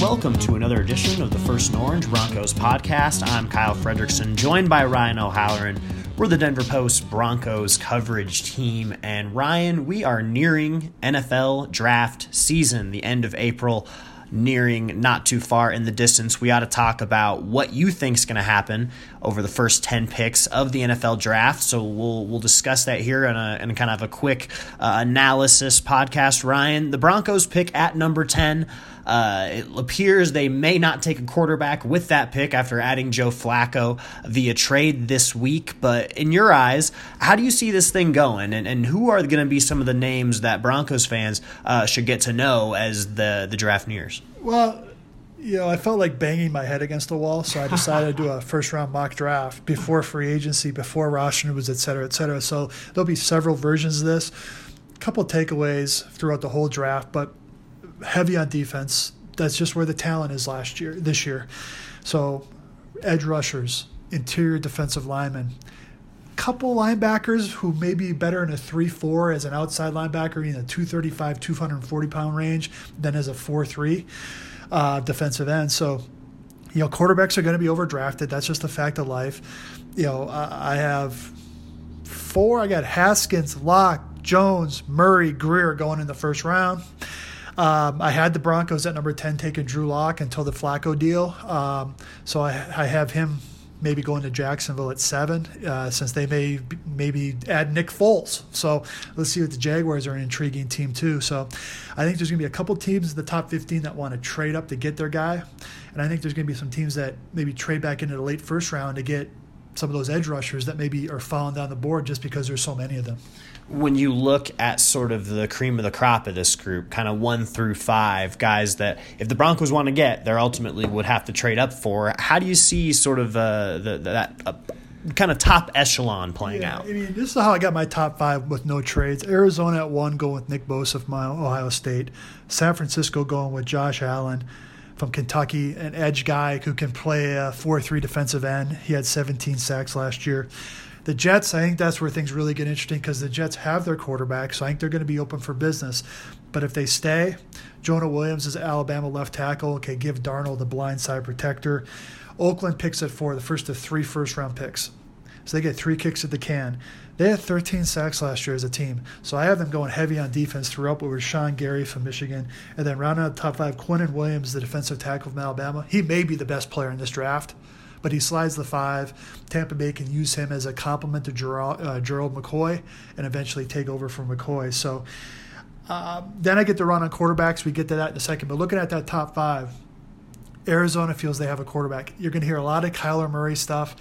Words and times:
welcome 0.00 0.32
to 0.32 0.54
another 0.54 0.80
edition 0.80 1.20
of 1.20 1.30
the 1.30 1.38
First 1.40 1.74
and 1.74 1.82
Orange 1.82 2.08
Broncos 2.08 2.54
podcast. 2.54 3.22
I'm 3.22 3.46
Kyle 3.46 3.74
Fredrickson, 3.74 4.34
joined 4.34 4.70
by 4.70 4.86
Ryan 4.86 5.18
O'Halloran. 5.18 5.78
We're 6.16 6.26
the 6.26 6.38
Denver 6.38 6.64
Post 6.64 7.10
Broncos 7.10 7.76
coverage 7.76 8.54
team, 8.54 8.96
and 9.02 9.36
Ryan, 9.36 9.84
we 9.84 10.02
are 10.02 10.22
nearing 10.22 10.94
NFL 11.02 11.70
draft 11.70 12.34
season, 12.34 12.92
the 12.92 13.04
end 13.04 13.26
of 13.26 13.34
April 13.34 13.86
nearing 14.32 15.00
not 15.00 15.26
too 15.26 15.40
far 15.40 15.72
in 15.72 15.84
the 15.84 15.90
distance, 15.90 16.40
we 16.40 16.50
ought 16.50 16.60
to 16.60 16.66
talk 16.66 17.00
about 17.00 17.42
what 17.42 17.72
you 17.72 17.90
think 17.90 18.16
is 18.16 18.24
going 18.24 18.36
to 18.36 18.42
happen 18.42 18.90
over 19.22 19.42
the 19.42 19.48
first 19.48 19.82
10 19.82 20.06
picks 20.06 20.46
of 20.46 20.72
the 20.72 20.80
NFL 20.80 21.18
draft. 21.18 21.62
So 21.62 21.82
we'll 21.82 22.26
we'll 22.26 22.40
discuss 22.40 22.84
that 22.84 23.00
here 23.00 23.24
in 23.24 23.36
a, 23.36 23.58
in 23.60 23.74
kind 23.74 23.90
of 23.90 24.02
a 24.02 24.08
quick 24.08 24.48
uh, 24.78 24.98
analysis 24.98 25.80
podcast. 25.80 26.44
Ryan, 26.44 26.90
the 26.90 26.98
Broncos 26.98 27.46
pick 27.46 27.74
at 27.74 27.96
number 27.96 28.24
10. 28.24 28.66
Uh, 29.06 29.48
it 29.50 29.66
appears 29.76 30.32
they 30.32 30.48
may 30.48 30.78
not 30.78 31.02
take 31.02 31.18
a 31.18 31.22
quarterback 31.22 31.84
with 31.84 32.08
that 32.08 32.32
pick 32.32 32.54
after 32.54 32.80
adding 32.80 33.10
Joe 33.10 33.30
Flacco 33.30 34.00
via 34.24 34.54
trade 34.54 35.08
this 35.08 35.34
week. 35.34 35.80
But 35.80 36.12
in 36.12 36.32
your 36.32 36.52
eyes, 36.52 36.92
how 37.18 37.36
do 37.36 37.42
you 37.42 37.50
see 37.50 37.70
this 37.70 37.90
thing 37.90 38.12
going? 38.12 38.52
And, 38.52 38.66
and 38.66 38.86
who 38.86 39.10
are 39.10 39.22
going 39.22 39.44
to 39.44 39.50
be 39.50 39.60
some 39.60 39.80
of 39.80 39.86
the 39.86 39.94
names 39.94 40.42
that 40.42 40.62
Broncos 40.62 41.06
fans 41.06 41.40
uh, 41.64 41.86
should 41.86 42.06
get 42.06 42.22
to 42.22 42.32
know 42.32 42.74
as 42.74 43.14
the, 43.14 43.46
the 43.50 43.56
draft 43.56 43.88
nears? 43.88 44.22
Well, 44.40 44.86
you 45.38 45.56
know, 45.56 45.68
I 45.68 45.76
felt 45.76 45.98
like 45.98 46.18
banging 46.18 46.52
my 46.52 46.64
head 46.64 46.82
against 46.82 47.08
the 47.08 47.16
wall, 47.16 47.42
so 47.42 47.62
I 47.62 47.68
decided 47.68 48.16
to 48.16 48.22
do 48.22 48.28
a 48.28 48.40
first 48.40 48.72
round 48.72 48.92
mock 48.92 49.14
draft 49.14 49.64
before 49.64 50.02
free 50.02 50.30
agency, 50.30 50.70
before 50.70 51.10
roster 51.10 51.52
was, 51.52 51.70
et 51.70 51.76
cetera, 51.76 52.04
et 52.04 52.12
cetera. 52.12 52.40
So 52.40 52.70
there'll 52.92 53.06
be 53.06 53.16
several 53.16 53.56
versions 53.56 54.00
of 54.00 54.06
this. 54.06 54.30
A 54.94 54.98
couple 54.98 55.24
takeaways 55.24 56.06
throughout 56.10 56.42
the 56.42 56.50
whole 56.50 56.68
draft, 56.68 57.10
but 57.10 57.34
heavy 58.04 58.36
on 58.36 58.48
defense. 58.48 59.12
That's 59.36 59.56
just 59.56 59.74
where 59.74 59.86
the 59.86 59.94
talent 59.94 60.32
is 60.32 60.46
last 60.46 60.80
year, 60.80 60.94
this 60.94 61.24
year. 61.24 61.46
So, 62.04 62.46
edge 63.02 63.24
rushers, 63.24 63.86
interior 64.10 64.58
defensive 64.58 65.06
linemen, 65.06 65.50
couple 66.36 66.74
linebackers 66.74 67.50
who 67.52 67.72
may 67.74 67.92
be 67.92 68.12
better 68.12 68.42
in 68.42 68.50
a 68.50 68.56
3-4 68.56 69.34
as 69.34 69.44
an 69.44 69.52
outside 69.52 69.92
linebacker 69.92 70.36
in 70.36 70.56
a 70.56 70.62
235 70.62 71.38
240 71.38 72.08
pound 72.08 72.34
range 72.34 72.70
than 72.98 73.14
as 73.14 73.28
a 73.28 73.32
4-3 73.32 74.06
uh, 74.72 75.00
defensive 75.00 75.48
end. 75.48 75.70
So 75.70 76.02
you 76.72 76.80
know 76.80 76.88
quarterbacks 76.88 77.36
are 77.36 77.42
going 77.42 77.52
to 77.52 77.58
be 77.58 77.66
overdrafted. 77.66 78.30
That's 78.30 78.46
just 78.46 78.64
a 78.64 78.68
fact 78.68 78.98
of 78.98 79.06
life. 79.06 79.42
You 79.96 80.04
know 80.04 80.28
i 80.30 80.76
have 80.76 81.14
four. 82.04 82.60
I 82.60 82.66
got 82.66 82.84
haskins 82.84 83.56
Lock 83.56 84.22
jones 84.22 84.82
murray 84.86 85.32
Grier 85.32 85.74
going 85.74 86.00
in 86.00 86.06
the 86.06 86.14
first 86.14 86.44
round 86.44 86.82
um, 87.56 88.00
I 88.00 88.10
had 88.10 88.32
the 88.32 88.38
Broncos 88.38 88.86
at 88.86 88.94
number 88.94 89.12
10 89.12 89.36
taking 89.36 89.64
Drew 89.64 89.86
Lock 89.86 90.20
until 90.20 90.44
the 90.44 90.52
Flacco 90.52 90.98
deal. 90.98 91.34
Um, 91.44 91.96
so 92.24 92.40
I, 92.40 92.50
I, 92.50 92.86
have 92.86 93.10
him 93.10 93.38
maybe 93.82 94.02
going 94.02 94.22
to 94.22 94.30
Jacksonville 94.30 94.90
at 94.90 95.00
seven, 95.00 95.46
uh, 95.66 95.90
since 95.90 96.12
they 96.12 96.26
may 96.26 96.60
maybe 96.86 97.36
add 97.48 97.72
Nick 97.72 97.88
Foles. 97.88 98.42
So 98.52 98.84
let's 99.16 99.30
see 99.30 99.40
what 99.40 99.50
the 99.50 99.56
Jaguars 99.56 100.06
are 100.06 100.14
an 100.14 100.22
intriguing 100.22 100.68
team 100.68 100.92
too. 100.92 101.20
So 101.20 101.48
I 101.96 102.04
think 102.04 102.18
there's 102.18 102.30
going 102.30 102.38
to 102.38 102.42
be 102.42 102.44
a 102.44 102.50
couple 102.50 102.76
teams 102.76 103.10
in 103.10 103.16
the 103.16 103.22
top 103.22 103.50
15 103.50 103.82
that 103.82 103.96
want 103.96 104.14
to 104.14 104.20
trade 104.20 104.54
up 104.54 104.68
to 104.68 104.76
get 104.76 104.96
their 104.96 105.08
guy, 105.08 105.42
and 105.92 106.02
I 106.02 106.08
think 106.08 106.22
there's 106.22 106.34
going 106.34 106.46
to 106.46 106.52
be 106.52 106.58
some 106.58 106.70
teams 106.70 106.94
that 106.94 107.14
maybe 107.32 107.52
trade 107.52 107.80
back 107.80 108.02
into 108.02 108.16
the 108.16 108.22
late 108.22 108.40
first 108.40 108.72
round 108.72 108.96
to 108.96 109.02
get 109.02 109.30
some 109.80 109.90
of 109.90 109.94
those 109.94 110.08
edge 110.08 110.28
rushers 110.28 110.66
that 110.66 110.76
maybe 110.76 111.10
are 111.10 111.18
falling 111.18 111.54
down 111.54 111.70
the 111.70 111.76
board 111.76 112.06
just 112.06 112.22
because 112.22 112.46
there's 112.46 112.62
so 112.62 112.74
many 112.74 112.96
of 112.96 113.04
them 113.04 113.16
when 113.70 113.94
you 113.94 114.12
look 114.12 114.50
at 114.58 114.80
sort 114.80 115.12
of 115.12 115.26
the 115.26 115.46
cream 115.46 115.78
of 115.78 115.84
the 115.84 115.90
crop 115.92 116.26
of 116.26 116.34
this 116.34 116.56
group, 116.56 116.90
kind 116.90 117.06
of 117.06 117.20
one 117.20 117.46
through 117.46 117.74
five 117.74 118.36
guys 118.36 118.76
that 118.76 118.98
if 119.18 119.28
the 119.28 119.36
Broncos 119.36 119.70
want 119.70 119.86
to 119.86 119.92
get, 119.92 120.24
they 120.24 120.32
ultimately 120.32 120.84
would 120.84 121.04
have 121.04 121.26
to 121.26 121.32
trade 121.32 121.58
up 121.58 121.72
for. 121.72 122.12
How 122.18 122.40
do 122.40 122.46
you 122.46 122.56
see 122.56 122.92
sort 122.92 123.20
of 123.20 123.36
uh, 123.36 123.78
the, 123.78 123.98
that 123.98 124.42
uh, 124.44 124.54
kind 125.14 125.30
of 125.30 125.38
top 125.38 125.70
echelon 125.76 126.32
playing 126.32 126.62
yeah, 126.62 126.78
out? 126.78 126.86
I 126.86 126.92
mean, 126.92 127.14
this 127.14 127.30
is 127.30 127.34
how 127.34 127.52
I 127.52 127.58
got 127.58 127.72
my 127.72 127.84
top 127.84 128.18
five 128.18 128.50
with 128.50 128.66
no 128.66 128.82
trades. 128.82 129.24
Arizona 129.24 129.78
at 129.78 129.90
one, 129.90 130.16
going 130.16 130.34
with 130.34 130.48
Nick 130.48 130.66
Bosa 130.66 131.00
from 131.00 131.14
Ohio 131.14 131.68
State. 131.68 132.10
San 132.48 132.74
Francisco 132.74 133.22
going 133.22 133.52
with 133.52 133.66
Josh 133.66 134.02
Allen 134.02 134.42
from 135.00 135.10
Kentucky, 135.10 135.74
an 135.76 135.94
edge 135.94 136.26
guy 136.26 136.58
who 136.58 136.74
can 136.74 136.92
play 136.92 137.34
a 137.34 137.52
4 137.52 137.80
3 137.80 138.00
defensive 138.00 138.44
end. 138.44 138.76
He 138.76 138.92
had 138.92 139.06
17 139.06 139.56
sacks 139.56 139.96
last 139.96 140.26
year. 140.26 140.46
The 141.04 141.14
Jets, 141.14 141.54
I 141.54 141.60
think 141.62 141.78
that's 141.78 142.02
where 142.02 142.10
things 142.10 142.32
really 142.32 142.52
get 142.52 142.68
interesting 142.68 142.98
because 142.98 143.18
the 143.18 143.30
Jets 143.30 143.56
have 143.56 143.86
their 143.86 143.96
quarterback, 143.96 144.52
so 144.52 144.66
I 144.66 144.68
think 144.68 144.80
they're 144.80 144.90
going 144.90 145.00
to 145.00 145.06
be 145.06 145.18
open 145.18 145.38
for 145.38 145.54
business. 145.54 146.02
But 146.52 146.64
if 146.64 146.74
they 146.74 146.84
stay, 146.84 147.36
Jonah 147.80 148.10
Williams 148.10 148.44
is 148.44 148.56
Alabama 148.56 149.08
left 149.08 149.32
tackle. 149.32 149.72
Okay, 149.76 149.96
give 149.96 150.22
Darnold 150.22 150.58
the 150.58 150.66
blindside 150.66 151.24
protector. 151.24 151.84
Oakland 152.38 152.78
picks 152.78 153.02
at 153.02 153.10
four, 153.10 153.34
the 153.34 153.40
first 153.40 153.70
of 153.70 153.78
three 153.78 154.02
first 154.02 154.36
round 154.36 154.54
picks. 154.54 154.90
So 155.46 155.56
they 155.56 155.62
get 155.62 155.76
three 155.76 155.96
kicks 155.96 156.24
at 156.24 156.30
the 156.30 156.38
can. 156.38 156.78
They 157.20 157.28
had 157.28 157.40
13 157.40 157.84
sacks 157.84 158.22
last 158.22 158.46
year 158.46 158.56
as 158.56 158.64
a 158.64 158.70
team. 158.70 159.02
So 159.20 159.36
I 159.36 159.44
have 159.44 159.58
them 159.58 159.68
going 159.68 159.90
heavy 159.90 160.18
on 160.18 160.30
defense 160.30 160.70
throughout 160.70 161.02
with 161.02 161.22
Sean 161.22 161.54
Gary 161.54 161.84
from 161.84 162.02
Michigan. 162.02 162.48
And 162.78 162.86
then 162.86 162.96
rounding 162.96 163.26
out 163.26 163.36
the 163.36 163.42
top 163.42 163.56
five, 163.56 163.76
Quinnen 163.76 164.14
Williams, 164.14 164.54
the 164.54 164.60
defensive 164.60 164.98
tackle 164.98 165.30
from 165.30 165.38
Alabama. 165.38 165.84
He 165.86 166.00
may 166.00 166.22
be 166.22 166.34
the 166.34 166.46
best 166.46 166.70
player 166.70 166.90
in 166.90 166.96
this 166.96 167.10
draft 167.10 167.54
but 168.00 168.12
he 168.12 168.18
slides 168.18 168.56
the 168.56 168.64
five. 168.64 169.12
Tampa 169.50 169.74
Bay 169.74 169.92
can 169.92 170.10
use 170.10 170.34
him 170.34 170.50
as 170.50 170.64
a 170.64 170.72
complement 170.72 171.26
to 171.26 171.32
Gerald, 171.32 171.82
uh, 171.82 172.00
Gerald 172.00 172.34
McCoy 172.34 172.80
and 173.18 173.26
eventually 173.26 173.66
take 173.66 173.90
over 173.90 174.08
from 174.08 174.34
McCoy. 174.34 174.72
So 174.72 175.04
uh, 175.90 176.22
then 176.38 176.56
I 176.56 176.64
get 176.64 176.78
to 176.78 176.86
run 176.86 177.02
on 177.02 177.10
quarterbacks. 177.10 177.66
We 177.66 177.72
get 177.72 177.88
to 177.88 177.96
that 177.96 178.12
in 178.12 178.16
a 178.16 178.20
second. 178.20 178.48
But 178.48 178.54
looking 178.54 178.78
at 178.78 178.88
that 178.88 179.06
top 179.06 179.34
five, 179.34 179.68
Arizona 180.66 181.12
feels 181.12 181.36
they 181.36 181.48
have 181.48 181.60
a 181.60 181.64
quarterback. 181.64 182.14
You're 182.18 182.30
going 182.30 182.40
to 182.40 182.46
hear 182.46 182.56
a 182.56 182.62
lot 182.62 182.86
of 182.86 182.92
Kyler 182.92 183.30
Murray 183.30 183.56
stuff. 183.56 183.96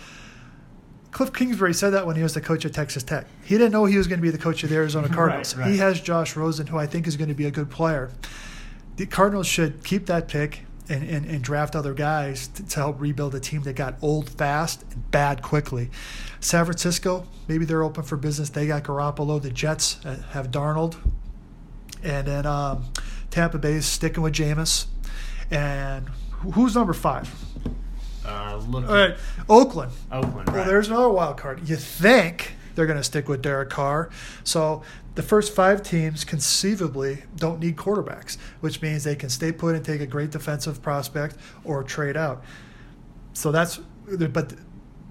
Cliff 1.12 1.34
Kingsbury 1.34 1.74
said 1.74 1.92
that 1.92 2.06
when 2.06 2.16
he 2.16 2.24
was 2.24 2.34
the 2.34 2.42
coach 2.42 2.66
at 2.66 2.74
Texas 2.74 3.03
Tech. 3.03 3.25
He 3.44 3.58
didn't 3.58 3.72
know 3.72 3.86
he 3.86 3.97
was 3.97 4.08
going 4.08 4.20
to 4.20 4.24
be 4.24 4.30
the 4.30 4.38
coach 4.38 4.64
of 4.64 4.70
the 4.70 4.75
Arizona 4.75 5.09
Cardinals. 5.14 5.56
right, 5.56 5.64
right. 5.64 5.72
He 5.72 5.78
has 5.78 6.00
Josh 6.02 6.36
Rosen, 6.36 6.68
who 6.68 6.78
I 6.78 6.86
think 6.86 7.08
is 7.08 7.18
going 7.18 7.30
to 7.30 7.36
be 7.36 7.46
a 7.46 7.52
good 7.52 7.70
player. 7.70 8.12
The 8.97 9.06
Cardinals 9.06 9.47
should 9.47 9.84
keep 9.84 10.06
that 10.06 10.28
pick 10.28 10.66
and, 10.90 11.08
and, 11.08 11.25
and 11.25 11.44
draft 11.44 11.75
other 11.75 11.94
guys 11.94 12.47
to, 12.50 12.68
to, 12.68 12.75
help 12.80 13.00
rebuild 13.00 13.36
a 13.36 13.40
team 13.40 13.62
that 13.62 13.74
got 13.75 13.96
old 14.02 14.30
fast 14.30 14.84
and 14.92 15.09
bad 15.12 15.42
quickly. 15.42 15.90
San 16.40 16.66
Francisco, 16.66 17.28
maybe 17.47 17.66
they're 17.66 17.84
open 17.84 18.03
for 18.03 18.18
business. 18.18 18.50
They 18.50 18.68
got 18.68 18.84
Garoppolo. 18.84 19.41
The 19.41 19.52
Jets 19.52 20.03
uh, 20.06 20.22
have 20.31 20.52
Darnold. 20.52 20.97
And 22.03 22.28
then 22.28 22.46
um, 22.46 22.86
Tampa 23.30 23.58
Bay 23.58 23.74
is 23.74 23.86
sticking 23.86 24.24
with 24.24 24.34
Jameis. 24.34 24.88
And 25.52 26.09
who's 26.53 26.76
number 26.76 26.94
five? 26.94 27.34
Uh, 28.29 28.59
All 28.73 28.81
right, 28.81 29.17
Oakland. 29.50 29.91
Oakland. 30.12 30.50
Well, 30.51 30.66
there's 30.66 30.88
another 30.88 31.09
wild 31.09 31.38
card. 31.38 31.67
You 31.67 31.75
think 31.75 32.53
they're 32.75 32.85
going 32.85 32.97
to 32.97 33.03
stick 33.03 33.28
with 33.28 33.41
Derek 33.41 33.69
Carr. 33.69 34.09
So 34.44 34.84
the 35.16 35.23
first 35.23 35.53
five 35.53 35.84
teams 35.84 36.23
conceivably 36.23 37.23
don't 37.35 37.59
need 37.59 37.75
quarterbacks, 37.75 38.38
which 38.62 38.81
means 38.81 39.03
they 39.03 39.16
can 39.16 39.29
stay 39.29 39.51
put 39.51 39.75
and 39.75 39.84
take 39.84 40.01
a 40.01 40.07
great 40.07 40.31
defensive 40.31 40.81
prospect 40.81 41.35
or 41.63 41.84
trade 41.84 42.16
out. 42.16 42.44
So 43.34 43.51
that's, 43.51 43.79
but 44.07 44.53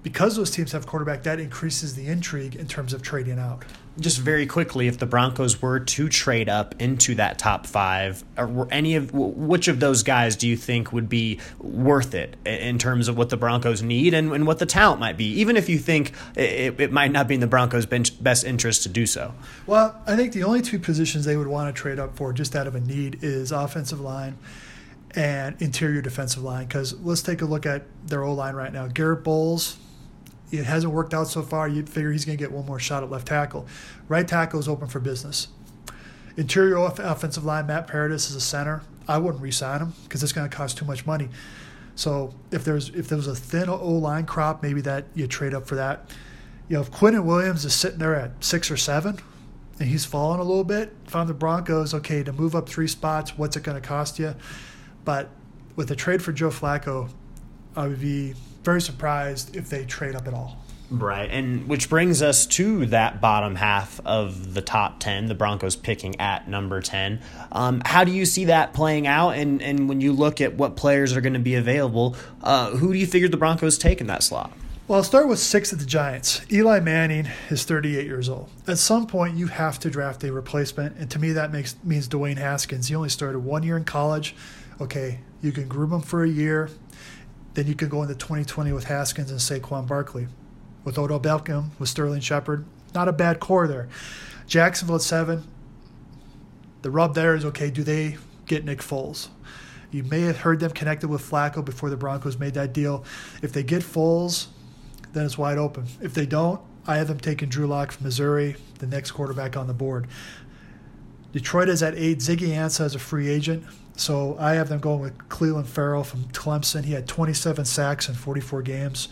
because 0.03 0.35
those 0.35 0.51
teams 0.51 0.71
have 0.71 0.85
quarterback, 0.85 1.23
that 1.23 1.39
increases 1.39 1.95
the 1.95 2.07
intrigue 2.07 2.55
in 2.55 2.67
terms 2.67 2.93
of 2.93 3.01
trading 3.01 3.39
out 3.39 3.65
just 3.99 4.19
very 4.19 4.45
quickly, 4.45 4.87
if 4.87 4.97
the 4.97 5.05
Broncos 5.05 5.61
were 5.61 5.79
to 5.79 6.09
trade 6.09 6.49
up 6.49 6.75
into 6.79 7.15
that 7.15 7.37
top 7.37 7.65
five, 7.65 8.23
uh, 8.37 8.45
or 8.45 8.67
any 8.71 8.95
of 8.95 9.13
which 9.13 9.67
of 9.67 9.79
those 9.79 10.03
guys 10.03 10.35
do 10.35 10.47
you 10.47 10.55
think 10.55 10.93
would 10.93 11.09
be 11.09 11.39
worth 11.59 12.13
it 12.13 12.37
in 12.45 12.77
terms 12.77 13.07
of 13.07 13.17
what 13.17 13.29
the 13.29 13.37
Broncos 13.37 13.81
need 13.81 14.13
and, 14.13 14.31
and 14.31 14.47
what 14.47 14.59
the 14.59 14.65
talent 14.65 14.99
might 14.99 15.17
be, 15.17 15.25
even 15.39 15.57
if 15.57 15.69
you 15.69 15.77
think 15.77 16.13
it, 16.35 16.79
it 16.79 16.91
might 16.91 17.11
not 17.11 17.27
be 17.27 17.35
in 17.35 17.41
the 17.41 17.47
Broncos' 17.47 17.85
best 17.85 18.43
interest 18.43 18.83
to 18.83 18.89
do 18.89 19.05
so? 19.05 19.33
Well, 19.65 19.99
I 20.07 20.15
think 20.15 20.33
the 20.33 20.43
only 20.43 20.61
two 20.61 20.79
positions 20.79 21.25
they 21.25 21.37
would 21.37 21.47
want 21.47 21.73
to 21.73 21.79
trade 21.79 21.99
up 21.99 22.15
for, 22.15 22.33
just 22.33 22.55
out 22.55 22.67
of 22.67 22.75
a 22.75 22.81
need, 22.81 23.19
is 23.21 23.51
offensive 23.51 23.99
line 23.99 24.37
and 25.15 25.59
interior 25.61 26.01
defensive 26.01 26.43
line. 26.43 26.67
Because 26.67 26.93
let's 26.99 27.21
take 27.21 27.41
a 27.41 27.45
look 27.45 27.65
at 27.65 27.83
their 28.07 28.23
O 28.23 28.33
line 28.33 28.55
right 28.55 28.71
now. 28.71 28.87
Garrett 28.87 29.23
Bolles 29.23 29.77
it 30.51 30.65
hasn't 30.65 30.93
worked 30.93 31.13
out 31.13 31.27
so 31.27 31.41
far. 31.41 31.67
You'd 31.67 31.89
figure 31.89 32.11
he's 32.11 32.25
going 32.25 32.37
to 32.37 32.43
get 32.43 32.51
one 32.51 32.65
more 32.65 32.79
shot 32.79 33.03
at 33.03 33.09
left 33.09 33.27
tackle. 33.27 33.67
Right 34.07 34.27
tackle 34.27 34.59
is 34.59 34.67
open 34.67 34.87
for 34.87 34.99
business. 34.99 35.49
Interior 36.37 36.77
offensive 36.77 37.43
line, 37.43 37.67
Matt 37.67 37.87
Paradis 37.87 38.29
is 38.29 38.35
a 38.35 38.41
center. 38.41 38.81
I 39.07 39.17
wouldn't 39.17 39.41
re-sign 39.41 39.81
him 39.81 39.93
because 40.03 40.23
it's 40.23 40.31
going 40.31 40.49
to 40.49 40.55
cost 40.55 40.77
too 40.77 40.85
much 40.85 41.05
money. 41.05 41.29
So 41.95 42.33
if 42.51 42.63
there's 42.63 42.89
if 42.89 43.09
there 43.09 43.17
was 43.17 43.27
a 43.27 43.35
thin 43.35 43.67
O 43.67 43.91
line 43.91 44.25
crop, 44.25 44.63
maybe 44.63 44.79
that 44.81 45.05
you 45.15 45.27
trade 45.27 45.53
up 45.53 45.67
for 45.67 45.75
that. 45.75 46.09
You 46.69 46.75
know, 46.75 46.81
if 46.81 46.91
Quinnen 46.91 47.25
Williams 47.25 47.65
is 47.65 47.73
sitting 47.73 47.99
there 47.99 48.15
at 48.15 48.43
six 48.43 48.71
or 48.71 48.77
seven, 48.77 49.19
and 49.79 49.89
he's 49.89 50.05
fallen 50.05 50.39
a 50.39 50.43
little 50.43 50.63
bit, 50.63 50.95
found 51.07 51.29
the 51.29 51.33
Broncos 51.33 51.93
okay 51.93 52.23
to 52.23 52.31
move 52.31 52.55
up 52.55 52.69
three 52.69 52.87
spots. 52.87 53.37
What's 53.37 53.57
it 53.57 53.63
going 53.63 53.81
to 53.81 53.85
cost 53.85 54.19
you? 54.19 54.35
But 55.03 55.29
with 55.75 55.89
a 55.91 55.95
trade 55.95 56.21
for 56.21 56.31
Joe 56.31 56.49
Flacco, 56.49 57.09
I 57.75 57.87
would 57.87 57.99
be 57.99 58.35
very 58.63 58.81
surprised 58.81 59.55
if 59.55 59.69
they 59.69 59.85
trade 59.85 60.15
up 60.15 60.27
at 60.27 60.33
all. 60.33 60.63
Right, 60.91 61.29
and 61.29 61.67
which 61.67 61.87
brings 61.87 62.23
us 62.23 62.47
to 62.47 62.87
that 62.87 63.21
bottom 63.21 63.55
half 63.55 64.01
of 64.05 64.55
the 64.55 64.61
top 64.61 64.99
10, 64.99 65.27
the 65.27 65.35
Broncos 65.35 65.75
picking 65.75 66.19
at 66.19 66.47
number 66.47 66.81
10. 66.81 67.21
Um, 67.51 67.81
how 67.85 68.03
do 68.03 68.11
you 68.11 68.25
see 68.25 68.45
that 68.45 68.73
playing 68.73 69.05
out? 69.05 69.31
And, 69.31 69.61
and 69.61 69.87
when 69.87 70.01
you 70.01 70.13
look 70.13 70.41
at 70.41 70.55
what 70.55 70.75
players 70.75 71.15
are 71.15 71.21
going 71.21 71.33
to 71.33 71.39
be 71.39 71.53
available, 71.53 72.15
uh, 72.41 72.71
who 72.71 72.91
do 72.91 72.97
you 72.97 73.05
figure 73.05 73.27
the 73.27 73.37
Broncos 73.37 73.77
take 73.77 74.01
in 74.01 74.07
that 74.07 74.23
slot? 74.23 74.51
Well, 74.87 74.97
I'll 74.97 75.03
start 75.03 75.27
with 75.27 75.37
six 75.37 75.71
at 75.71 75.77
the 75.77 75.85
Giants. 75.85 76.41
Eli 76.51 76.79
Manning 76.79 77.27
is 77.51 77.63
38 77.63 78.07
years 78.07 78.27
old. 78.27 78.49
At 78.67 78.79
some 78.79 79.05
point, 79.05 79.37
you 79.37 79.45
have 79.45 79.77
to 79.81 79.91
draft 79.91 80.23
a 80.23 80.33
replacement, 80.33 80.97
and 80.97 81.11
to 81.11 81.19
me, 81.19 81.33
that 81.33 81.51
makes 81.51 81.75
means 81.83 82.09
Dwayne 82.09 82.39
Haskins. 82.39 82.87
He 82.87 82.95
only 82.95 83.09
started 83.09 83.37
one 83.37 83.61
year 83.61 83.77
in 83.77 83.83
college. 83.83 84.35
Okay, 84.81 85.19
you 85.43 85.51
can 85.51 85.67
groom 85.67 85.93
him 85.93 86.01
for 86.01 86.23
a 86.23 86.27
year, 86.27 86.71
then 87.59 87.67
you 87.67 87.75
can 87.75 87.89
go 87.89 88.01
into 88.01 88.15
2020 88.15 88.71
with 88.71 88.85
Haskins 88.85 89.31
and 89.31 89.39
Saquon 89.41 89.85
Barkley 89.85 90.29
with 90.85 90.97
Odell 90.97 91.19
Beckham, 91.19 91.71
with 91.77 91.89
Sterling 91.89 92.21
Shepard. 92.21 92.63
Not 92.95 93.09
a 93.09 93.11
bad 93.11 93.41
core 93.41 93.67
there. 93.67 93.89
Jacksonville 94.47 94.95
at 94.95 95.01
seven. 95.01 95.43
The 96.83 96.89
rub 96.89 97.15
there 97.15 97.35
is 97.35 97.43
okay, 97.43 97.69
do 97.69 97.83
they 97.83 98.15
get 98.45 98.63
Nick 98.63 98.79
Foles? 98.79 99.27
You 99.91 100.03
may 100.03 100.21
have 100.21 100.37
heard 100.37 100.61
them 100.61 100.71
connected 100.71 101.09
with 101.09 101.21
Flacco 101.21 101.63
before 101.65 101.89
the 101.89 101.97
Broncos 101.97 102.39
made 102.39 102.53
that 102.53 102.71
deal. 102.71 103.03
If 103.41 103.51
they 103.51 103.63
get 103.63 103.83
Foles, 103.83 104.47
then 105.11 105.25
it's 105.25 105.37
wide 105.37 105.57
open. 105.57 105.83
If 106.01 106.13
they 106.13 106.25
don't, 106.25 106.61
I 106.87 106.95
have 106.95 107.09
them 107.09 107.19
taking 107.19 107.49
Drew 107.49 107.67
Lock 107.67 107.91
from 107.91 108.05
Missouri, 108.05 108.55
the 108.77 108.87
next 108.87 109.11
quarterback 109.11 109.57
on 109.57 109.67
the 109.67 109.73
board. 109.73 110.07
Detroit 111.33 111.67
is 111.67 111.83
at 111.83 111.93
eight. 111.95 112.19
Ziggy 112.19 112.51
Ansah 112.51 112.85
is 112.85 112.95
a 112.95 112.99
free 112.99 113.27
agent. 113.27 113.65
So 113.99 114.37
I 114.39 114.53
have 114.53 114.69
them 114.69 114.79
going 114.79 115.01
with 115.01 115.17
Clelin 115.27 115.65
Ferrell 115.65 116.05
from 116.05 116.23
Clemson. 116.29 116.85
He 116.85 116.93
had 116.93 117.05
27 117.05 117.65
sacks 117.65 118.07
in 118.07 118.15
44 118.15 118.61
games. 118.61 119.09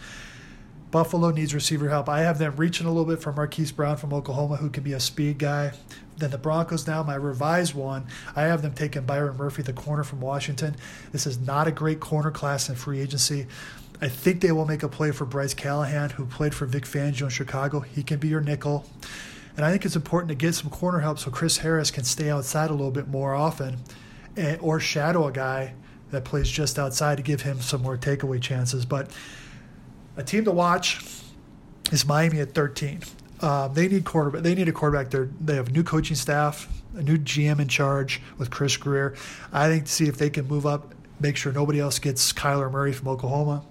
Buffalo 0.92 1.30
needs 1.32 1.54
receiver 1.54 1.90
help. 1.90 2.08
I 2.08 2.22
have 2.22 2.38
them 2.38 2.56
reaching 2.56 2.88
a 2.88 2.90
little 2.90 3.04
bit 3.04 3.22
for 3.22 3.34
Marquise 3.34 3.74
Brown 3.74 3.98
from 3.98 4.14
Oklahoma, 4.14 4.56
who 4.56 4.70
can 4.70 4.84
be 4.84 4.94
a 4.94 5.00
speed 5.02 5.40
guy. 5.40 5.74
Then 6.16 6.32
the 6.32 6.38
Broncos 6.38 6.88
now, 6.88 7.04
my 7.04 7.16
revised 7.16 7.74
one, 7.74 8.08
I 8.34 8.44
have 8.44 8.62
them 8.62 8.74
taking 8.74 9.02
Byron 9.02 9.36
Murphy, 9.36 9.62
the 9.62 9.74
corner 9.74 10.06
from 10.06 10.22
Washington. 10.22 10.78
This 11.12 11.28
is 11.28 11.38
not 11.38 11.68
a 11.68 11.72
great 11.72 12.00
corner 12.00 12.32
class 12.32 12.70
in 12.70 12.76
free 12.76 13.02
agency. 13.02 13.46
I 14.00 14.08
think 14.08 14.40
they 14.40 14.54
will 14.54 14.66
make 14.66 14.84
a 14.84 14.90
play 14.90 15.12
for 15.12 15.26
Bryce 15.26 15.54
Callahan, 15.54 16.12
who 16.12 16.26
played 16.26 16.56
for 16.56 16.66
Vic 16.66 16.86
Fangio 16.86 17.24
in 17.24 17.30
Chicago. 17.30 17.82
He 17.82 18.04
can 18.04 18.20
be 18.20 18.30
your 18.30 18.42
nickel. 18.42 18.86
And 19.58 19.66
I 19.66 19.72
think 19.72 19.84
it's 19.84 19.98
important 19.98 20.30
to 20.30 20.36
get 20.36 20.56
some 20.56 20.70
corner 20.70 21.00
help 21.00 21.20
so 21.20 21.30
Chris 21.30 21.58
Harris 21.58 21.92
can 21.92 22.06
stay 22.06 22.30
outside 22.30 22.70
a 22.70 22.74
little 22.74 22.90
bit 22.90 23.10
more 23.10 23.36
often 23.36 23.80
and, 24.38 24.60
or 24.62 24.80
shadow 24.80 25.28
a 25.28 25.32
guy 25.32 25.74
that 26.12 26.24
plays 26.24 26.50
just 26.50 26.80
outside 26.80 27.18
to 27.18 27.24
give 27.24 27.42
him 27.42 27.60
some 27.62 27.82
more 27.82 27.98
takeaway 27.98 28.42
chances. 28.42 28.86
But 28.86 29.12
a 30.16 30.24
team 30.24 30.46
to 30.46 30.52
watch 30.52 31.02
is 31.92 32.06
Miami 32.06 32.40
at 32.40 32.54
13. 32.54 33.02
Um, 33.42 33.74
they 33.74 33.88
need 33.88 34.04
quarterback. 34.04 34.42
They 34.42 34.56
need 34.56 34.68
a 34.68 34.72
quarterback. 34.72 35.12
They 35.12 35.28
they 35.40 35.56
have 35.56 35.72
new 35.72 35.84
coaching 35.84 36.16
staff, 36.16 36.68
a 36.96 37.04
new 37.04 37.18
GM 37.18 37.60
in 37.60 37.68
charge 37.68 38.22
with 38.38 38.50
Chris 38.50 38.76
Grier. 38.78 39.16
I 39.54 39.68
think 39.68 39.86
to 39.86 39.92
see 39.92 40.08
if 40.08 40.18
they 40.18 40.30
can 40.30 40.48
move 40.48 40.66
up, 40.66 40.96
make 41.20 41.38
sure 41.38 41.52
nobody 41.52 41.80
else 41.80 42.00
gets 42.00 42.34
Kyler 42.34 42.72
Murray 42.72 42.94
from 42.94 43.08
Oklahoma. 43.08 43.64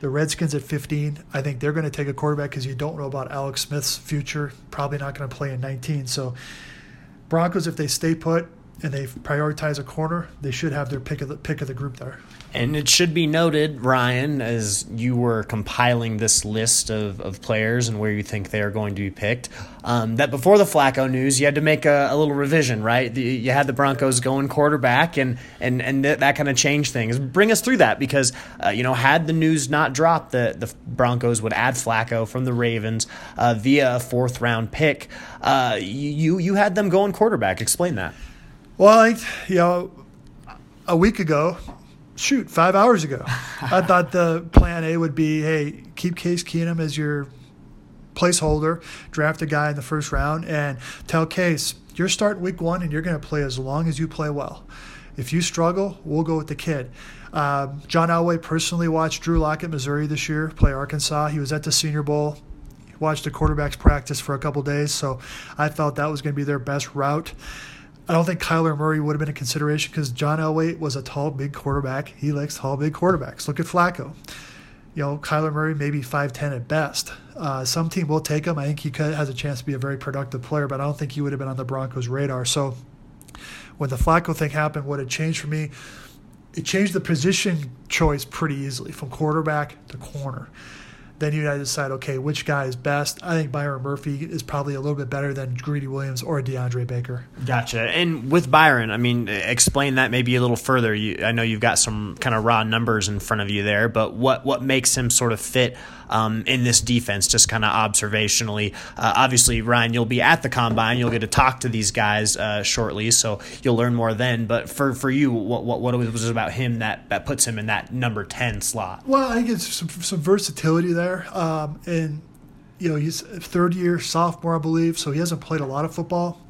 The 0.00 0.08
Redskins 0.08 0.54
at 0.54 0.62
15. 0.62 1.22
I 1.34 1.42
think 1.42 1.60
they're 1.60 1.74
going 1.74 1.84
to 1.84 1.90
take 1.90 2.08
a 2.08 2.14
quarterback 2.14 2.50
because 2.50 2.64
you 2.64 2.74
don't 2.74 2.96
know 2.96 3.04
about 3.04 3.30
Alex 3.30 3.60
Smith's 3.60 3.98
future. 3.98 4.52
Probably 4.70 4.96
not 4.96 5.18
going 5.18 5.28
to 5.28 5.36
play 5.36 5.52
in 5.52 5.60
19. 5.60 6.06
So 6.06 6.32
Broncos, 7.28 7.66
if 7.66 7.76
they 7.76 7.86
stay 7.86 8.14
put, 8.14 8.48
and 8.82 8.92
they 8.92 9.06
prioritize 9.06 9.78
a 9.78 9.84
corner, 9.84 10.28
they 10.40 10.50
should 10.50 10.72
have 10.72 10.90
their 10.90 11.00
pick 11.00 11.20
of 11.20 11.28
the 11.28 11.36
pick 11.36 11.60
of 11.60 11.68
the 11.68 11.74
group 11.74 11.96
there. 11.96 12.18
And 12.52 12.74
it 12.74 12.88
should 12.88 13.14
be 13.14 13.28
noted, 13.28 13.84
Ryan, 13.84 14.42
as 14.42 14.84
you 14.90 15.14
were 15.14 15.44
compiling 15.44 16.16
this 16.16 16.44
list 16.44 16.90
of, 16.90 17.20
of 17.20 17.40
players 17.40 17.86
and 17.86 18.00
where 18.00 18.10
you 18.10 18.24
think 18.24 18.50
they 18.50 18.60
are 18.60 18.72
going 18.72 18.96
to 18.96 19.02
be 19.02 19.10
picked, 19.10 19.50
um, 19.84 20.16
that 20.16 20.32
before 20.32 20.58
the 20.58 20.64
Flacco 20.64 21.08
news, 21.08 21.38
you 21.38 21.46
had 21.46 21.54
to 21.54 21.60
make 21.60 21.86
a, 21.86 22.08
a 22.10 22.16
little 22.16 22.34
revision, 22.34 22.82
right? 22.82 23.12
The, 23.12 23.22
you 23.22 23.52
had 23.52 23.68
the 23.68 23.72
Broncos 23.72 24.18
going 24.18 24.48
quarterback, 24.48 25.16
and 25.16 25.38
and 25.60 25.80
and 25.80 26.02
th- 26.02 26.18
that 26.18 26.34
kind 26.36 26.48
of 26.48 26.56
changed 26.56 26.92
things. 26.92 27.18
Bring 27.18 27.52
us 27.52 27.60
through 27.60 27.78
that 27.78 27.98
because 28.00 28.32
uh, 28.64 28.70
you 28.70 28.82
know 28.82 28.94
had 28.94 29.28
the 29.28 29.32
news 29.32 29.70
not 29.70 29.94
dropped, 29.94 30.32
the 30.32 30.54
the 30.58 30.74
Broncos 30.86 31.40
would 31.40 31.52
add 31.52 31.74
Flacco 31.74 32.26
from 32.26 32.44
the 32.44 32.52
Ravens 32.52 33.06
uh, 33.38 33.54
via 33.54 33.96
a 33.96 34.00
fourth 34.00 34.40
round 34.40 34.72
pick. 34.72 35.08
Uh, 35.40 35.78
you 35.80 36.38
you 36.38 36.54
had 36.56 36.74
them 36.74 36.88
going 36.88 37.12
quarterback. 37.12 37.60
Explain 37.60 37.94
that. 37.94 38.12
Well, 38.80 38.98
I, 38.98 39.08
you 39.46 39.56
know, 39.56 39.90
a 40.88 40.96
week 40.96 41.18
ago, 41.18 41.58
shoot, 42.16 42.50
five 42.50 42.74
hours 42.74 43.04
ago, 43.04 43.22
I 43.26 43.82
thought 43.86 44.10
the 44.10 44.48
plan 44.52 44.84
A 44.84 44.96
would 44.96 45.14
be, 45.14 45.42
hey, 45.42 45.82
keep 45.96 46.16
Case 46.16 46.42
Keenum 46.42 46.80
as 46.80 46.96
your 46.96 47.26
placeholder, 48.14 48.82
draft 49.10 49.42
a 49.42 49.46
guy 49.46 49.68
in 49.68 49.76
the 49.76 49.82
first 49.82 50.12
round, 50.12 50.46
and 50.46 50.78
tell 51.06 51.26
Case 51.26 51.74
you're 51.94 52.08
starting 52.08 52.42
week 52.42 52.62
one 52.62 52.80
and 52.82 52.90
you're 52.90 53.02
going 53.02 53.20
to 53.20 53.28
play 53.28 53.42
as 53.42 53.58
long 53.58 53.86
as 53.86 53.98
you 53.98 54.08
play 54.08 54.30
well. 54.30 54.64
If 55.14 55.30
you 55.30 55.42
struggle, 55.42 55.98
we'll 56.02 56.22
go 56.22 56.38
with 56.38 56.46
the 56.46 56.54
kid. 56.54 56.90
Um, 57.34 57.82
John 57.86 58.08
Elway 58.08 58.40
personally 58.40 58.88
watched 58.88 59.22
Drew 59.22 59.38
Lock 59.40 59.62
at 59.62 59.68
Missouri 59.68 60.06
this 60.06 60.26
year 60.26 60.48
play 60.48 60.72
Arkansas. 60.72 61.28
He 61.28 61.38
was 61.38 61.52
at 61.52 61.64
the 61.64 61.70
Senior 61.70 62.02
Bowl. 62.02 62.38
watched 62.98 63.24
the 63.24 63.30
quarterbacks 63.30 63.78
practice 63.78 64.20
for 64.20 64.34
a 64.34 64.38
couple 64.38 64.62
days, 64.62 64.90
so 64.90 65.18
I 65.58 65.68
felt 65.68 65.96
that 65.96 66.06
was 66.06 66.22
going 66.22 66.32
to 66.32 66.36
be 66.38 66.44
their 66.44 66.58
best 66.58 66.94
route. 66.94 67.34
I 68.10 68.12
don't 68.12 68.24
think 68.24 68.40
Kyler 68.40 68.76
Murray 68.76 68.98
would 68.98 69.12
have 69.12 69.20
been 69.20 69.28
a 69.28 69.32
consideration 69.32 69.92
because 69.92 70.10
John 70.10 70.40
Elway 70.40 70.76
was 70.76 70.96
a 70.96 71.02
tall, 71.02 71.30
big 71.30 71.52
quarterback. 71.52 72.08
He 72.08 72.32
likes 72.32 72.56
tall, 72.56 72.76
big 72.76 72.92
quarterbacks. 72.92 73.46
Look 73.46 73.60
at 73.60 73.66
Flacco. 73.66 74.12
You 74.96 75.04
know, 75.04 75.18
Kyler 75.18 75.52
Murray 75.52 75.76
maybe 75.76 76.00
5'10 76.00 76.56
at 76.56 76.66
best. 76.66 77.12
Uh, 77.36 77.64
some 77.64 77.88
team 77.88 78.08
will 78.08 78.20
take 78.20 78.46
him. 78.46 78.58
I 78.58 78.66
think 78.66 78.80
he 78.80 78.90
could, 78.90 79.14
has 79.14 79.28
a 79.28 79.32
chance 79.32 79.60
to 79.60 79.64
be 79.64 79.74
a 79.74 79.78
very 79.78 79.96
productive 79.96 80.42
player, 80.42 80.66
but 80.66 80.80
I 80.80 80.84
don't 80.86 80.98
think 80.98 81.12
he 81.12 81.20
would 81.20 81.30
have 81.30 81.38
been 81.38 81.46
on 81.46 81.56
the 81.56 81.64
Broncos' 81.64 82.08
radar. 82.08 82.44
So 82.44 82.74
when 83.78 83.90
the 83.90 83.96
Flacco 83.96 84.34
thing 84.34 84.50
happened, 84.50 84.86
what 84.86 84.98
it 84.98 85.08
changed 85.08 85.38
for 85.38 85.46
me, 85.46 85.70
it 86.54 86.64
changed 86.64 86.94
the 86.94 87.00
position 87.00 87.70
choice 87.88 88.24
pretty 88.24 88.56
easily 88.56 88.90
from 88.90 89.08
quarterback 89.10 89.76
to 89.86 89.96
corner 89.98 90.48
then 91.20 91.34
you 91.34 91.42
got 91.42 91.52
to 91.52 91.58
decide, 91.58 91.90
okay, 91.92 92.18
which 92.18 92.46
guy 92.46 92.64
is 92.64 92.76
best. 92.76 93.20
I 93.22 93.36
think 93.36 93.52
Byron 93.52 93.82
Murphy 93.82 94.24
is 94.24 94.42
probably 94.42 94.74
a 94.74 94.80
little 94.80 94.96
bit 94.96 95.10
better 95.10 95.34
than 95.34 95.54
Greedy 95.54 95.86
Williams 95.86 96.22
or 96.22 96.42
DeAndre 96.42 96.86
Baker. 96.86 97.26
Gotcha. 97.44 97.82
And 97.82 98.32
with 98.32 98.50
Byron, 98.50 98.90
I 98.90 98.96
mean, 98.96 99.28
explain 99.28 99.96
that 99.96 100.10
maybe 100.10 100.34
a 100.36 100.40
little 100.40 100.56
further. 100.56 100.94
You, 100.94 101.22
I 101.22 101.32
know 101.32 101.42
you've 101.42 101.60
got 101.60 101.78
some 101.78 102.16
kind 102.18 102.34
of 102.34 102.44
raw 102.44 102.62
numbers 102.62 103.08
in 103.08 103.20
front 103.20 103.42
of 103.42 103.50
you 103.50 103.62
there, 103.62 103.88
but 103.88 104.14
what 104.14 104.44
what 104.46 104.62
makes 104.62 104.96
him 104.96 105.10
sort 105.10 105.32
of 105.32 105.40
fit 105.40 105.76
um, 106.08 106.42
in 106.46 106.64
this 106.64 106.80
defense, 106.80 107.28
just 107.28 107.48
kind 107.48 107.64
of 107.64 107.70
observationally? 107.70 108.74
Uh, 108.96 109.12
obviously, 109.14 109.60
Ryan, 109.60 109.92
you'll 109.92 110.06
be 110.06 110.22
at 110.22 110.42
the 110.42 110.48
combine. 110.48 110.98
You'll 110.98 111.10
get 111.10 111.20
to 111.20 111.26
talk 111.26 111.60
to 111.60 111.68
these 111.68 111.90
guys 111.90 112.36
uh, 112.36 112.62
shortly, 112.62 113.10
so 113.10 113.40
you'll 113.62 113.76
learn 113.76 113.94
more 113.94 114.14
then. 114.14 114.46
But 114.46 114.70
for, 114.70 114.94
for 114.94 115.10
you, 115.10 115.30
what, 115.30 115.64
what 115.64 115.82
what 115.82 115.94
was 115.94 116.24
it 116.24 116.30
about 116.30 116.52
him 116.52 116.78
that 116.78 117.10
that 117.10 117.26
puts 117.26 117.46
him 117.46 117.58
in 117.58 117.66
that 117.66 117.92
number 117.92 118.24
ten 118.24 118.62
slot? 118.62 119.06
Well, 119.06 119.30
I 119.30 119.34
think 119.34 119.50
it's 119.50 119.66
some, 119.66 119.88
some 119.88 120.20
versatility 120.20 120.94
there 120.94 121.09
there. 121.10 121.36
Um, 121.36 121.80
and, 121.86 122.22
you 122.78 122.88
know, 122.88 122.96
he's 122.96 123.20
third 123.20 123.74
year 123.74 123.98
sophomore, 123.98 124.56
I 124.56 124.58
believe, 124.58 124.98
so 124.98 125.10
he 125.10 125.18
hasn't 125.18 125.40
played 125.40 125.60
a 125.60 125.66
lot 125.66 125.84
of 125.84 125.94
football. 125.94 126.40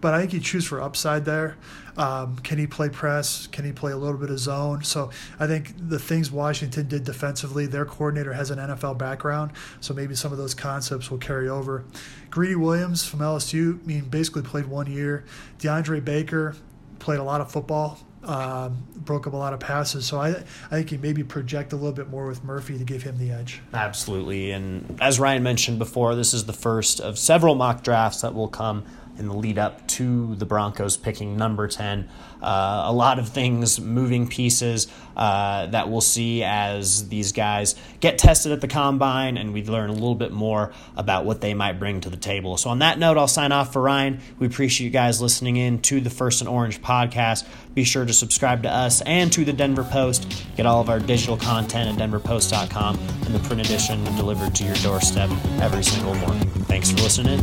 But 0.00 0.14
I 0.14 0.20
think 0.20 0.32
you 0.32 0.40
choose 0.40 0.64
for 0.66 0.80
upside 0.80 1.24
there. 1.26 1.58
Um, 1.96 2.36
can 2.36 2.56
he 2.56 2.66
play 2.66 2.88
press? 2.88 3.46
Can 3.48 3.66
he 3.66 3.72
play 3.72 3.92
a 3.92 3.96
little 3.96 4.16
bit 4.16 4.30
of 4.30 4.38
zone? 4.38 4.82
So 4.82 5.10
I 5.38 5.46
think 5.46 5.74
the 5.76 5.98
things 5.98 6.30
Washington 6.30 6.88
did 6.88 7.04
defensively, 7.04 7.66
their 7.66 7.84
coordinator 7.84 8.32
has 8.32 8.50
an 8.50 8.58
NFL 8.58 8.96
background, 8.96 9.52
so 9.80 9.92
maybe 9.92 10.14
some 10.14 10.32
of 10.32 10.38
those 10.38 10.54
concepts 10.54 11.10
will 11.10 11.18
carry 11.18 11.48
over. 11.48 11.84
Greedy 12.30 12.54
Williams 12.54 13.04
from 13.04 13.20
LSU, 13.20 13.82
I 13.82 13.86
mean, 13.86 14.04
basically 14.04 14.42
played 14.42 14.66
one 14.66 14.90
year. 14.90 15.24
DeAndre 15.58 16.02
Baker 16.02 16.56
played 17.00 17.18
a 17.18 17.24
lot 17.24 17.42
of 17.42 17.52
football, 17.52 17.98
um, 18.24 18.84
broke 18.96 19.26
up 19.26 19.32
a 19.32 19.36
lot 19.36 19.52
of 19.52 19.60
passes. 19.60 20.06
So 20.06 20.20
I, 20.20 20.28
I 20.30 20.70
think 20.70 20.92
you 20.92 20.98
maybe 20.98 21.24
project 21.24 21.72
a 21.72 21.76
little 21.76 21.92
bit 21.92 22.08
more 22.08 22.26
with 22.26 22.44
Murphy 22.44 22.78
to 22.78 22.84
give 22.84 23.02
him 23.02 23.18
the 23.18 23.30
edge. 23.30 23.60
Absolutely. 23.72 24.50
And 24.50 24.98
as 25.00 25.18
Ryan 25.18 25.42
mentioned 25.42 25.78
before, 25.78 26.14
this 26.14 26.34
is 26.34 26.44
the 26.44 26.52
first 26.52 27.00
of 27.00 27.18
several 27.18 27.54
mock 27.54 27.82
drafts 27.82 28.20
that 28.20 28.34
will 28.34 28.48
come 28.48 28.84
in 29.20 29.28
the 29.28 29.34
lead 29.34 29.58
up 29.58 29.86
to 29.86 30.34
the 30.36 30.46
Broncos 30.46 30.96
picking 30.96 31.36
number 31.36 31.68
10. 31.68 32.08
Uh, 32.42 32.84
a 32.86 32.92
lot 32.92 33.18
of 33.18 33.28
things, 33.28 33.78
moving 33.78 34.26
pieces 34.26 34.88
uh, 35.14 35.66
that 35.66 35.90
we'll 35.90 36.00
see 36.00 36.42
as 36.42 37.08
these 37.10 37.32
guys 37.32 37.74
get 38.00 38.16
tested 38.16 38.50
at 38.50 38.62
the 38.62 38.66
combine 38.66 39.36
and 39.36 39.52
we 39.52 39.62
learn 39.62 39.90
a 39.90 39.92
little 39.92 40.14
bit 40.14 40.32
more 40.32 40.72
about 40.96 41.26
what 41.26 41.42
they 41.42 41.52
might 41.52 41.78
bring 41.78 42.00
to 42.00 42.08
the 42.08 42.16
table. 42.16 42.56
So, 42.56 42.70
on 42.70 42.78
that 42.78 42.98
note, 42.98 43.18
I'll 43.18 43.28
sign 43.28 43.52
off 43.52 43.74
for 43.74 43.82
Ryan. 43.82 44.20
We 44.38 44.46
appreciate 44.46 44.86
you 44.86 44.90
guys 44.90 45.20
listening 45.20 45.58
in 45.58 45.82
to 45.82 46.00
the 46.00 46.10
First 46.10 46.40
and 46.40 46.48
Orange 46.48 46.80
podcast. 46.80 47.46
Be 47.74 47.84
sure 47.84 48.06
to 48.06 48.12
subscribe 48.14 48.62
to 48.62 48.70
us 48.70 49.02
and 49.02 49.30
to 49.34 49.44
the 49.44 49.52
Denver 49.52 49.84
Post. 49.84 50.44
Get 50.56 50.64
all 50.64 50.80
of 50.80 50.88
our 50.88 50.98
digital 50.98 51.36
content 51.36 52.00
at 52.00 52.10
denverpost.com 52.10 52.98
and 52.98 53.34
the 53.34 53.40
print 53.40 53.60
edition 53.60 54.02
delivered 54.16 54.54
to 54.54 54.64
your 54.64 54.76
doorstep 54.76 55.30
every 55.60 55.84
single 55.84 56.14
morning. 56.14 56.48
Thanks 56.64 56.90
for 56.90 56.96
listening. 57.02 57.40